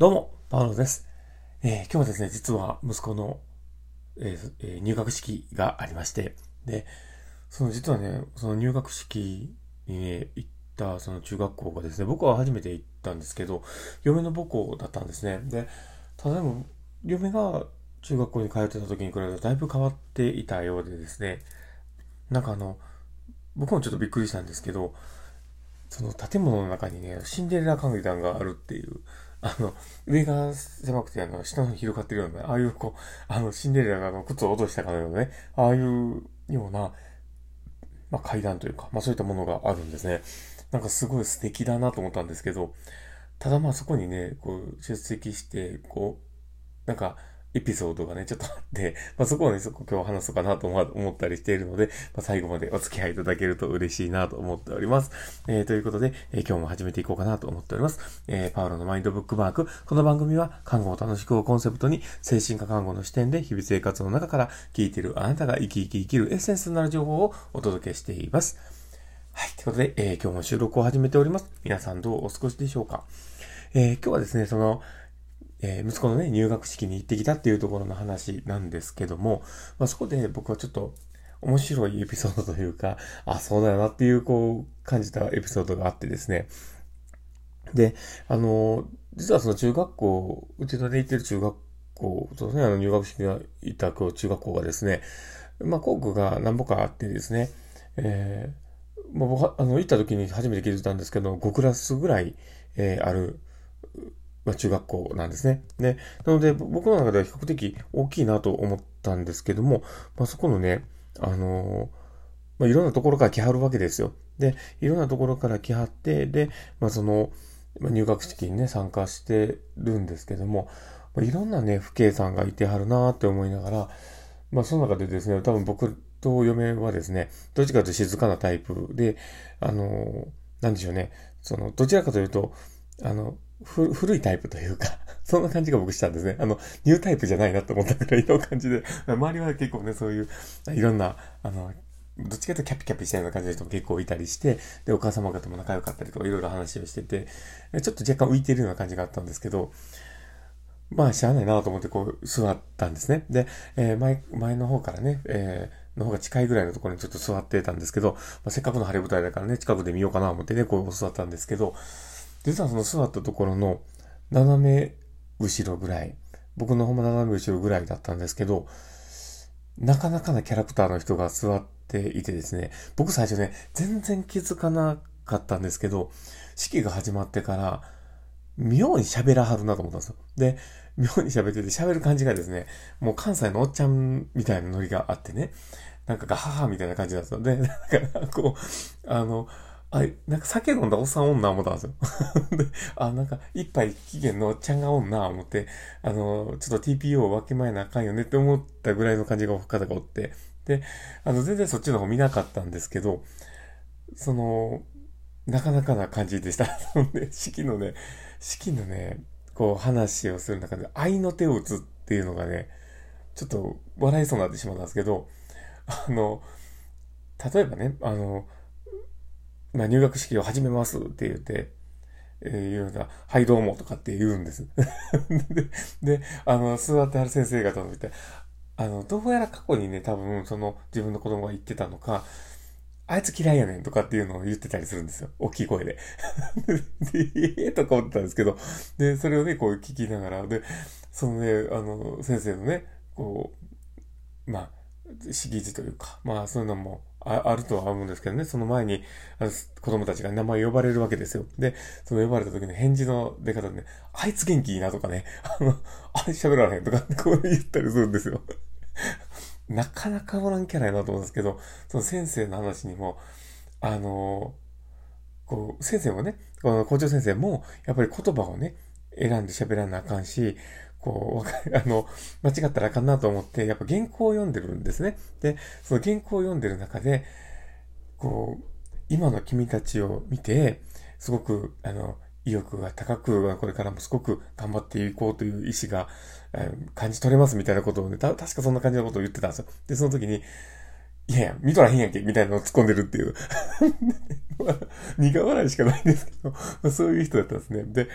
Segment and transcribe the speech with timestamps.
[0.00, 1.06] どうも、パウロです。
[1.62, 3.38] えー、今日はですね、実は息子の、
[4.16, 6.86] えー、入学式がありまして、で、
[7.50, 9.54] その実はね、その入学式
[9.86, 13.62] にね、行ったその中学校がですね、僕は初めて行ったんですけど、
[14.02, 15.38] 嫁の母校だったんですね。
[15.44, 15.68] で、
[16.16, 16.64] ただでも、
[17.04, 17.66] 嫁が
[18.00, 21.40] 中学校に通ってた時に比べるとだいぶ変わっていたようでですね、
[22.30, 22.78] なんかあの、
[23.54, 24.94] 僕もちょっとびっくりしたんですけど、
[25.90, 29.00] その建物の中にね、シンデレラ階段があるっていう、
[29.42, 29.74] あの、
[30.06, 33.00] 上が狭くて、あの、下の広がってるような、ああいう、こう、
[33.32, 36.92] あの、シンデレラがあの靴を落としたかのようなね、ああいうような、
[38.10, 40.22] まあ、階段というか、まあ、そういったものがあるんですね。
[40.72, 42.74] なんかすごい素敵だなと思ったんですけど、
[43.38, 47.16] ただまあそこにね、こう、出席して、こう、なんか、
[47.52, 55.10] エピソードがね、ちょっとあって、 まあ、そこをね、そこ今日話そうかなと思ったりしているので、まあ、最後までお付き合いいただけると嬉しいなと思っております。
[55.48, 57.98] えー、ということで、えー、今日も始めていこうかなと思っております。
[58.28, 59.68] えー、パウロのマインドブックマーク。
[59.86, 68.58] この番組は、看護を楽しくをコンセプトに、精神科看護の視点で日々生活の中から聞いているあなたが生き生き生きるエッセンスになる情報をお届けしています。
[69.32, 69.50] はい。
[69.56, 71.46] ということで、え、今日も収録を始めております。
[71.64, 73.04] 皆さんどうお過ごしでしょうか？
[73.74, 74.82] え、今日はですね、その、
[75.62, 79.42] えー、息子のね、入学式に行ってきたっていうところの話なんですけども、
[79.78, 80.94] まあ、そこで僕はちょっと
[81.42, 86.48] 面白いエピソードというか、 あ、そうだよなっていう、こう、感じたエピソードがあってですね。
[87.74, 87.94] で、
[88.28, 91.56] あの、実はその中学校、うちので行ってる中学
[91.94, 95.02] 校、そうですね、あの入学式がいた中学校がですね、
[95.58, 97.50] まあ、校区が何ぼかあってですね、
[97.96, 102.34] えー、まあ、僕は、あの、行った時に初めて気づいたんですけど、5クラスぐらい、
[102.76, 103.40] えー、ある
[104.50, 105.62] まあ、中学校なんですね。
[105.78, 109.84] で、なので、僕の中では比較的大きいなと思ったんですけども、
[110.16, 110.84] まあ、そこのね、
[111.20, 111.88] あの、
[112.58, 114.12] まあ、いろんなところから来はるわけですよ。
[114.38, 117.30] で、いろんなところから来はって、で、まあ、その、
[117.78, 120.68] ま、入学式にね、参加してるんですけども、
[121.14, 123.88] まあ、いろんなね、父兄さんがいてはるなって思いながら、
[124.50, 129.16] まあ、その中でですね、多分僕と嫁はですね、どっちかというと静かなタイプで、
[129.60, 130.26] あのー、
[130.60, 132.52] なんでしょうね、その、どちらかというと、
[133.02, 136.36] あの、古いタイプというか そんな感じが僕したんですね。
[136.38, 140.28] あの、ニュータイプじゃないなと思ったぐらいの感じで、周りは結構ね、そういう、
[140.68, 141.72] いろんな、あの、
[142.18, 147.26] どっちかというとキャピキャピしたような感じの人も結構いたりして、で、お母様方も仲良かったりとかいろいろ話をしてて、
[147.80, 149.72] ちょっと若干浮いてるような感じがあったんですけど、
[150.90, 153.24] まあ、しゃあないなと思ってこう座ったんですね。
[153.30, 153.46] で、
[153.76, 161.74] えー、前、前の方からね、えー、の方が近いぐらいのところにちょっと座ってたんですけど、まあ、せっかくの晴れ舞台だからね、近くで見ようかなと思ってね、こう座ったんですけど、
[162.42, 163.80] 実はその座ったところの
[164.30, 164.94] 斜め
[165.38, 166.16] 後ろぐらい、
[166.56, 168.66] 僕のほんま斜め後ろぐらいだったんですけど、
[169.78, 176.10] なかなかなキャラクターの人が座っていてですね、僕最初ね、全然気づかなかったんですけど、
[176.54, 177.82] 式が始まってから、
[178.56, 180.16] 妙に喋らはるなと思ったんですよ。
[180.36, 180.58] で、
[180.96, 182.66] 妙に喋ってて喋る感じがですね、
[183.00, 185.52] もう関西のおっちゃんみたいなノリがあってね、
[186.06, 187.40] なんかガハハみたいな感じなんですよ。
[187.40, 188.54] で、だから、こ
[189.04, 189.48] う、あの、
[189.92, 191.92] あ、なんか酒飲んだおっさんおんな思ったんですよ。
[192.56, 195.66] で、あ、なんか一杯期限のちゃんがおんな思って、
[196.02, 200.32] あの、ちょっと TPO を分け前なあかんよねって思ったぐらいの感じが方がおって、
[200.64, 200.82] で、
[201.24, 203.24] あの、全然そっちの方見なかったんですけど、
[204.14, 204.82] その、
[205.46, 206.66] なかなかな感じでした。
[207.12, 207.94] で、式のね、
[208.38, 209.18] 式のね、
[209.54, 212.68] こう話をする中で、愛の手を打つっていうのがね、
[213.34, 215.28] ちょっと笑いそうになってしまったんですけど、
[215.86, 216.42] あの、
[217.52, 218.46] 例えばね、あの、
[219.72, 221.72] まあ、入学式を始めますって言って、
[222.42, 224.66] えー、言うのが、はいどうもとかって言うんです。
[226.02, 228.10] で、で、あの、座ってある先生方を見て、
[228.76, 232.24] あの、どうやら過去にね、多分、その、自分の子供が言ってたのか、
[233.06, 235.30] あいつ嫌いやねんとかっていうのを言ってたりするんですよ。
[235.38, 235.98] 大きい声で。
[237.12, 238.56] で、ええとか思ってたんですけど、
[238.98, 240.62] で、それをね、こう聞きながら、で、
[241.12, 243.52] そのね、あの、先生のね、こ
[244.46, 249.02] う、まあ、式辞というか、まあ、そういうのも、ああるとは思うんですけどね、その前に
[249.38, 249.46] あ
[249.80, 251.44] 子供たちが名前呼ばれるわけですよ。
[251.58, 255.24] で、その呼ばれた時の返事の出方でね、あいつ元気いいなとかね、
[255.60, 255.76] あの、
[256.12, 258.42] あれ喋らへんとかってこう言ったりするんですよ。
[259.68, 263.18] なかなかおらんキャラやなと思うんですけど、その先生の話にも、
[263.80, 264.54] あの、
[265.46, 268.76] こう、先生もね、この校長先生も、やっぱり言葉をね、
[269.18, 270.56] 選んで喋らなあかんし、
[271.00, 272.06] こう、 あの、
[272.42, 275.16] 間違ったらあかんなと思って、やっぱ原稿を読んでるんですね。
[275.40, 277.24] で、その原稿を読んでる中で、
[278.18, 278.64] こう、
[279.08, 280.80] 今の君たちを見て、
[281.18, 286.08] すごく、あの、意欲が高く、これからもすごく頑張っていこうという意志が、
[286.52, 289.66] えー、感じ取れますみたいなことをね、た、確かそんな感じのことを言ってたんですよ。
[289.86, 290.42] で、その時に、
[291.28, 293.34] いやいや、見とらへんやんけ、みたいなのを突っ込んでるっていう。
[295.18, 296.32] 苦笑いしかないんですけ
[296.82, 297.84] ど、そういう人だったんですね。
[297.84, 298.08] で、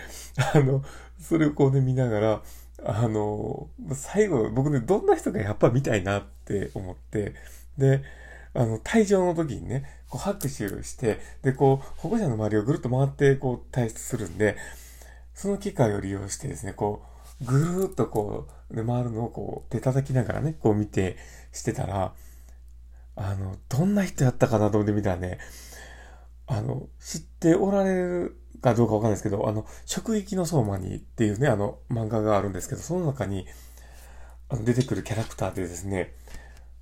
[0.54, 0.84] あの、
[1.18, 2.42] それをこうね、見ながら、
[2.84, 7.34] あの、最後、僕ね、どんな人がやっぱ見たいなって思って、
[7.78, 8.02] で、
[8.54, 14.56] あの、退場の時にね、こう拍手して、で、こう、保護者の周りをぐるっと回って、こう、退出するんで、
[15.34, 17.02] その機会を利用してですね、こ
[17.40, 21.16] う、ぐるーっとこう、で、回るのをこう、手叩きながらね、こう見て、
[21.52, 22.12] してたら、
[23.16, 25.38] あの、どんな人やったかなと思ってみたらね、
[26.46, 33.46] あの、知っておられるかどうかわかんないですけど、あの、食撃の相馬にっていうね、あの、漫画があるんですけど、その中に、
[34.48, 36.14] あの、出てくるキャラクターでですね、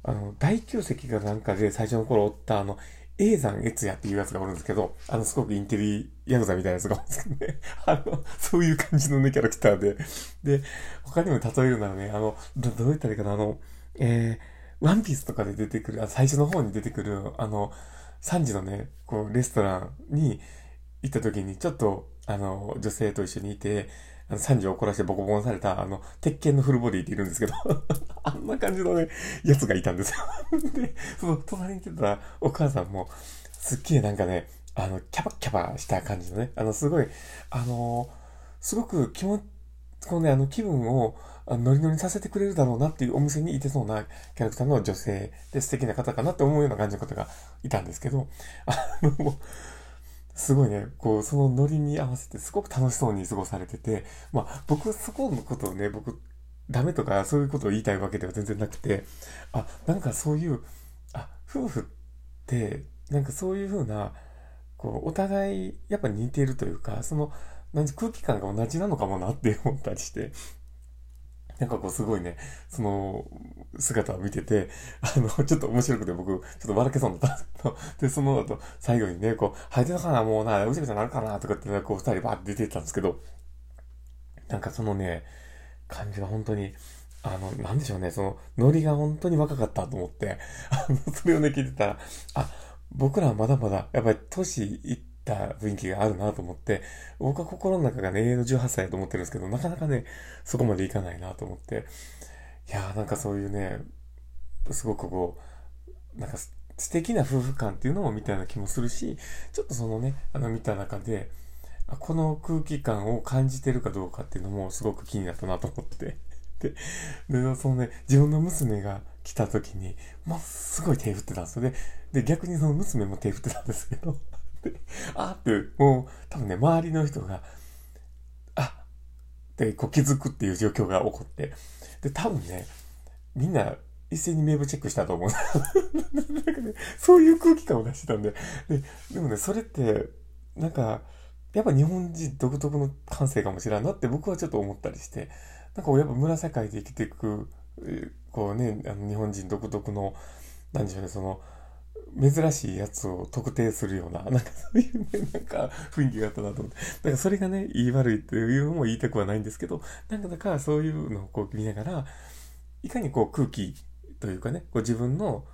[0.02, 2.78] あの、大宮石がなんかで最初の頃おったあの、
[3.16, 7.58] 永山悦也っていうやつがおるんですけど、あの、すごくインテリヤクザみたいなやつがおるんですけどね。
[7.86, 9.96] あの、そういう感じのね、キャラクターで。
[10.42, 10.64] で、
[11.04, 13.58] 他にも例えるならね、あの、ど、どう言ったらいいかな、あの、
[13.94, 17.72] えー、ワンピースとかで出てくる、あ最初の方に出てくる、あの、
[18.20, 20.40] 3時のね、こう、レストランに
[21.04, 23.90] 行った時に、ちょっと、あの、女性と一緒にいて、
[24.28, 27.52] あの、3時を怒らせてボコボコにされた、あの、鉄拳のフルボディっているんですけど
[28.24, 29.08] あんな感じのね、
[29.44, 30.18] やつがいたんですよ。
[30.72, 33.08] で、その、隣にいてたお母さんも、
[33.52, 37.06] すっげえなんかね、あの、キャバキャバした感じのね、あの、すごい、
[37.50, 38.08] あの
[38.60, 39.44] すごく気持ち
[40.06, 41.16] このね、あの、気分を、
[41.46, 44.04] ノリノリさせてくれるだろうなっていうお店にいてそうな
[44.34, 47.28] キャラクターの女性で素敵な方かなって思うような感じの方が
[47.62, 48.28] いたんですけど、
[48.64, 49.38] あの、
[50.34, 56.20] すごいね、こう、そのノリに合わせてすごく楽しそうに過ごされてて、まあ、僕そこのことをね、僕、
[56.70, 59.04] ダメとかそういうことを言いたいわけでは全然なくて、
[59.52, 60.60] あ、なんかそういう、
[61.12, 61.84] あ、夫婦っ
[62.46, 64.12] て、なんかそういうふうな、
[64.76, 67.32] こう、お互い、やっぱ似ているというか、その、
[67.72, 70.32] なん空気感が同じなのかもなって思ったりして、
[71.58, 72.36] なんかこうすごいね、
[72.68, 73.24] その
[73.78, 74.68] 姿を見てて、
[75.00, 83.20] あの、ちょっと面白くて僕、ちょっと笑けそうになったんですけど、 で、その後、最後にね、こう、入ってたかな、もうな、うちゃうちゃなるかな、とかって、こう二人バーって出てったんですけど、
[84.48, 85.24] なんかそのね、
[85.86, 86.74] 感じが本当に、
[87.22, 90.38] あの、なんでしょうね、その、ノリが本当に若かったと思って、
[90.70, 91.98] あの、それをね、聞いてたら、
[92.34, 92.50] あ、
[92.90, 96.82] 僕らはまだまだ、やっぱり年いった雰囲気があるなと思って、
[97.18, 100.04] 僕は心の中がね、永遠の18歳だと思ってるんですけど、なかなかね、
[100.44, 101.86] そこまでいかないなと思って、
[102.68, 103.80] いやーなんかそういうね、
[104.70, 105.38] すごくこ
[106.16, 106.36] う、なんか
[106.76, 109.16] 素敵な夫婦感っていうのも見たような気もするし、
[109.52, 111.30] ちょっとそのね、あの見た中で、
[111.86, 116.16] この空気感を感じてるかどうかっていうのもすごく気になったなと思って。
[116.60, 116.74] で、
[117.28, 121.74] で、そのね、自分の娘が来た時に、もうすごい手振ってたんですよね。
[122.12, 124.16] で、逆にその娘も手振ってたんですけど、
[124.64, 124.80] で、
[125.14, 127.42] あって、もう、多分ね、周りの人が、
[128.54, 128.74] あ
[129.52, 131.52] ってこう気づくっていう状況が起こって、
[132.02, 132.66] で、多分ね、
[133.34, 133.76] みんな
[134.10, 135.30] 一斉に名簿チェックしたと思う。
[136.32, 138.34] なんかね、そういう空気感を出してたんで、
[138.68, 138.82] で、
[139.12, 140.08] でもね、それって、
[140.56, 141.02] なんか、
[141.52, 145.30] やっぱ日本人独特の感性かもしれんなって僕はちょっと思ったりして、
[145.76, 147.48] なんかやっぱ村社会で生きていく、
[148.30, 150.14] こうね、あの日本人独特の、
[150.72, 151.40] なんでしょうね、その、
[152.20, 156.76] 珍しいやつを特定するような、 なんかそういうね、なんか雰囲気があったなと思って。
[156.76, 162.06] だからそれがね、言い悪いっていうのも言いたくはないんですけど、なんかだからそういうのをこう見ながら、
[162.82, 163.74] いかにこう空気
[164.20, 165.44] というかね、こう自分の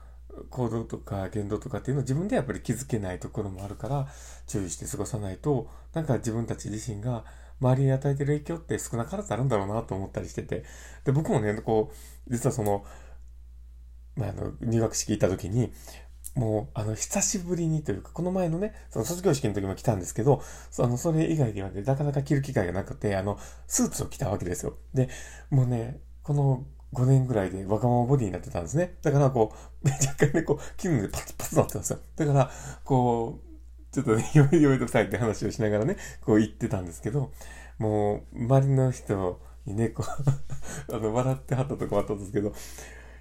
[0.51, 4.09] 行動とか言動とかっていうのを自分でやっぱり気づけないところもあるから、
[4.47, 7.25] 注意して過ごさないと、なんか自分たち自身が
[7.61, 10.65] 周りに与えてる影響って少なからずあるんだろうなと思ったりしてて、
[11.05, 12.85] で、僕もね、こう、実はその、
[14.17, 15.73] まあ、あの、入学式行った時に、
[16.35, 24.77] もう、あの、久しぶりにというか、この前のね、その卒業式の時も来たんですけど、その、それ以外ではね、なかなか着る機会がなくて、あの、スーツを着たわけですよ。
[24.95, 25.09] で、
[25.51, 28.97] もうね、この5年ぐらいでわがままボディになってたんですね。
[29.03, 31.99] だからこう、 若干ね、こう、気分でパツパツなってたんですよ。
[32.17, 32.51] だから、
[32.85, 37.33] こう、ちょっとね、よいよいとさいって話をしながらね、こう言ってたんですけど、
[37.79, 40.05] もう、周りの人にね、こ
[40.89, 42.53] う あの、笑ってはったとこあったんですけど、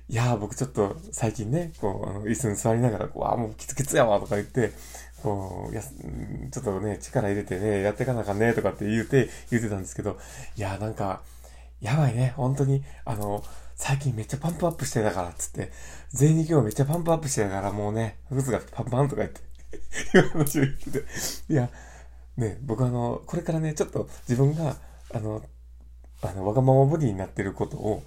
[0.09, 4.71] いやー僕ちょっと最近ね、こう、あの、椅子に座りながら、こう、あ、もうキツキツやわとか言って、
[5.21, 10.17] こう、やちょっとね、力入れてね、やっていかなあかんね、とかって言うて、言ってたんですけど、
[10.57, 11.21] いやーなんか、
[11.79, 13.43] やばいね、本当に、あの、
[13.75, 15.71] 最近めっちゃパンプアップしてたから、つって、
[16.11, 19.41] 全日今日めっちゃパンプアップしてたから、もうね、靴がパンパンとか言って、
[20.17, 21.05] いう話を言ってて、
[21.49, 21.69] いや、
[22.35, 24.75] ね、僕あの、これからね、ちょっと自分が、
[25.13, 25.43] あの、
[26.23, 28.03] あの、わがままボディになってることを、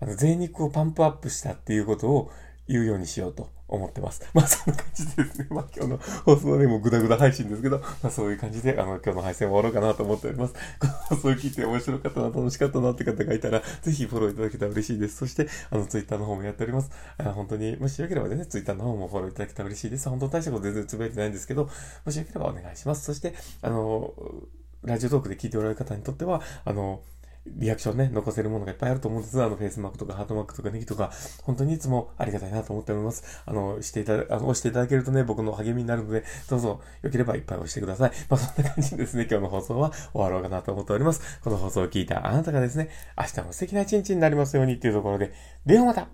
[0.00, 2.30] あの、贅肉をパンプアップしたっていうことを
[2.68, 4.28] 言うようにしようと思ってます。
[4.32, 5.46] まあそんな感じでですね。
[5.50, 10.54] まあ今日の放送はね、もうグダグダ配信ですけど、まあそういう感じで、あの、今日の配信終わろうかなと思っております。
[10.78, 15.16] この放送を聞いて面白かったな、楽しかったなって方がいたら、ぜひフォローいただけたら嬉しいです。
[15.16, 16.90] そして、あの、ツイッターの方もやっております。
[17.18, 20.08] あ本当に、もしよければね、ツイッターの方もフォローいただけたら嬉しいです。
[20.08, 21.68] 本当大したこと全然つぶやいてないんですけど、
[22.04, 23.04] もしよければお願いします。
[23.04, 24.12] そして、あの、
[24.82, 27.02] ラジオトークで聞いておられる方にとっては、あの、
[27.56, 29.42] リアクションね、残せるものがいっぱいあると思うんです。
[29.42, 31.10] あの、フェイスマークとかハートマークとかネギとか、
[31.42, 33.42] 本当にいつもありがたいなと思っております。
[33.46, 38.12] あの、していただ、あの、押していただけるとね、僕の励みになるので、どうぞ、良ければいっぱい押してください。
[38.28, 41.40] まあ、そんな感じでですね、今日の放送は終わろうかなと思っております。
[41.42, 45.32] この放送を聞いたあなたがですね、明日も素敵な一日になりますようにっていうところで、
[45.66, 46.08] ではまた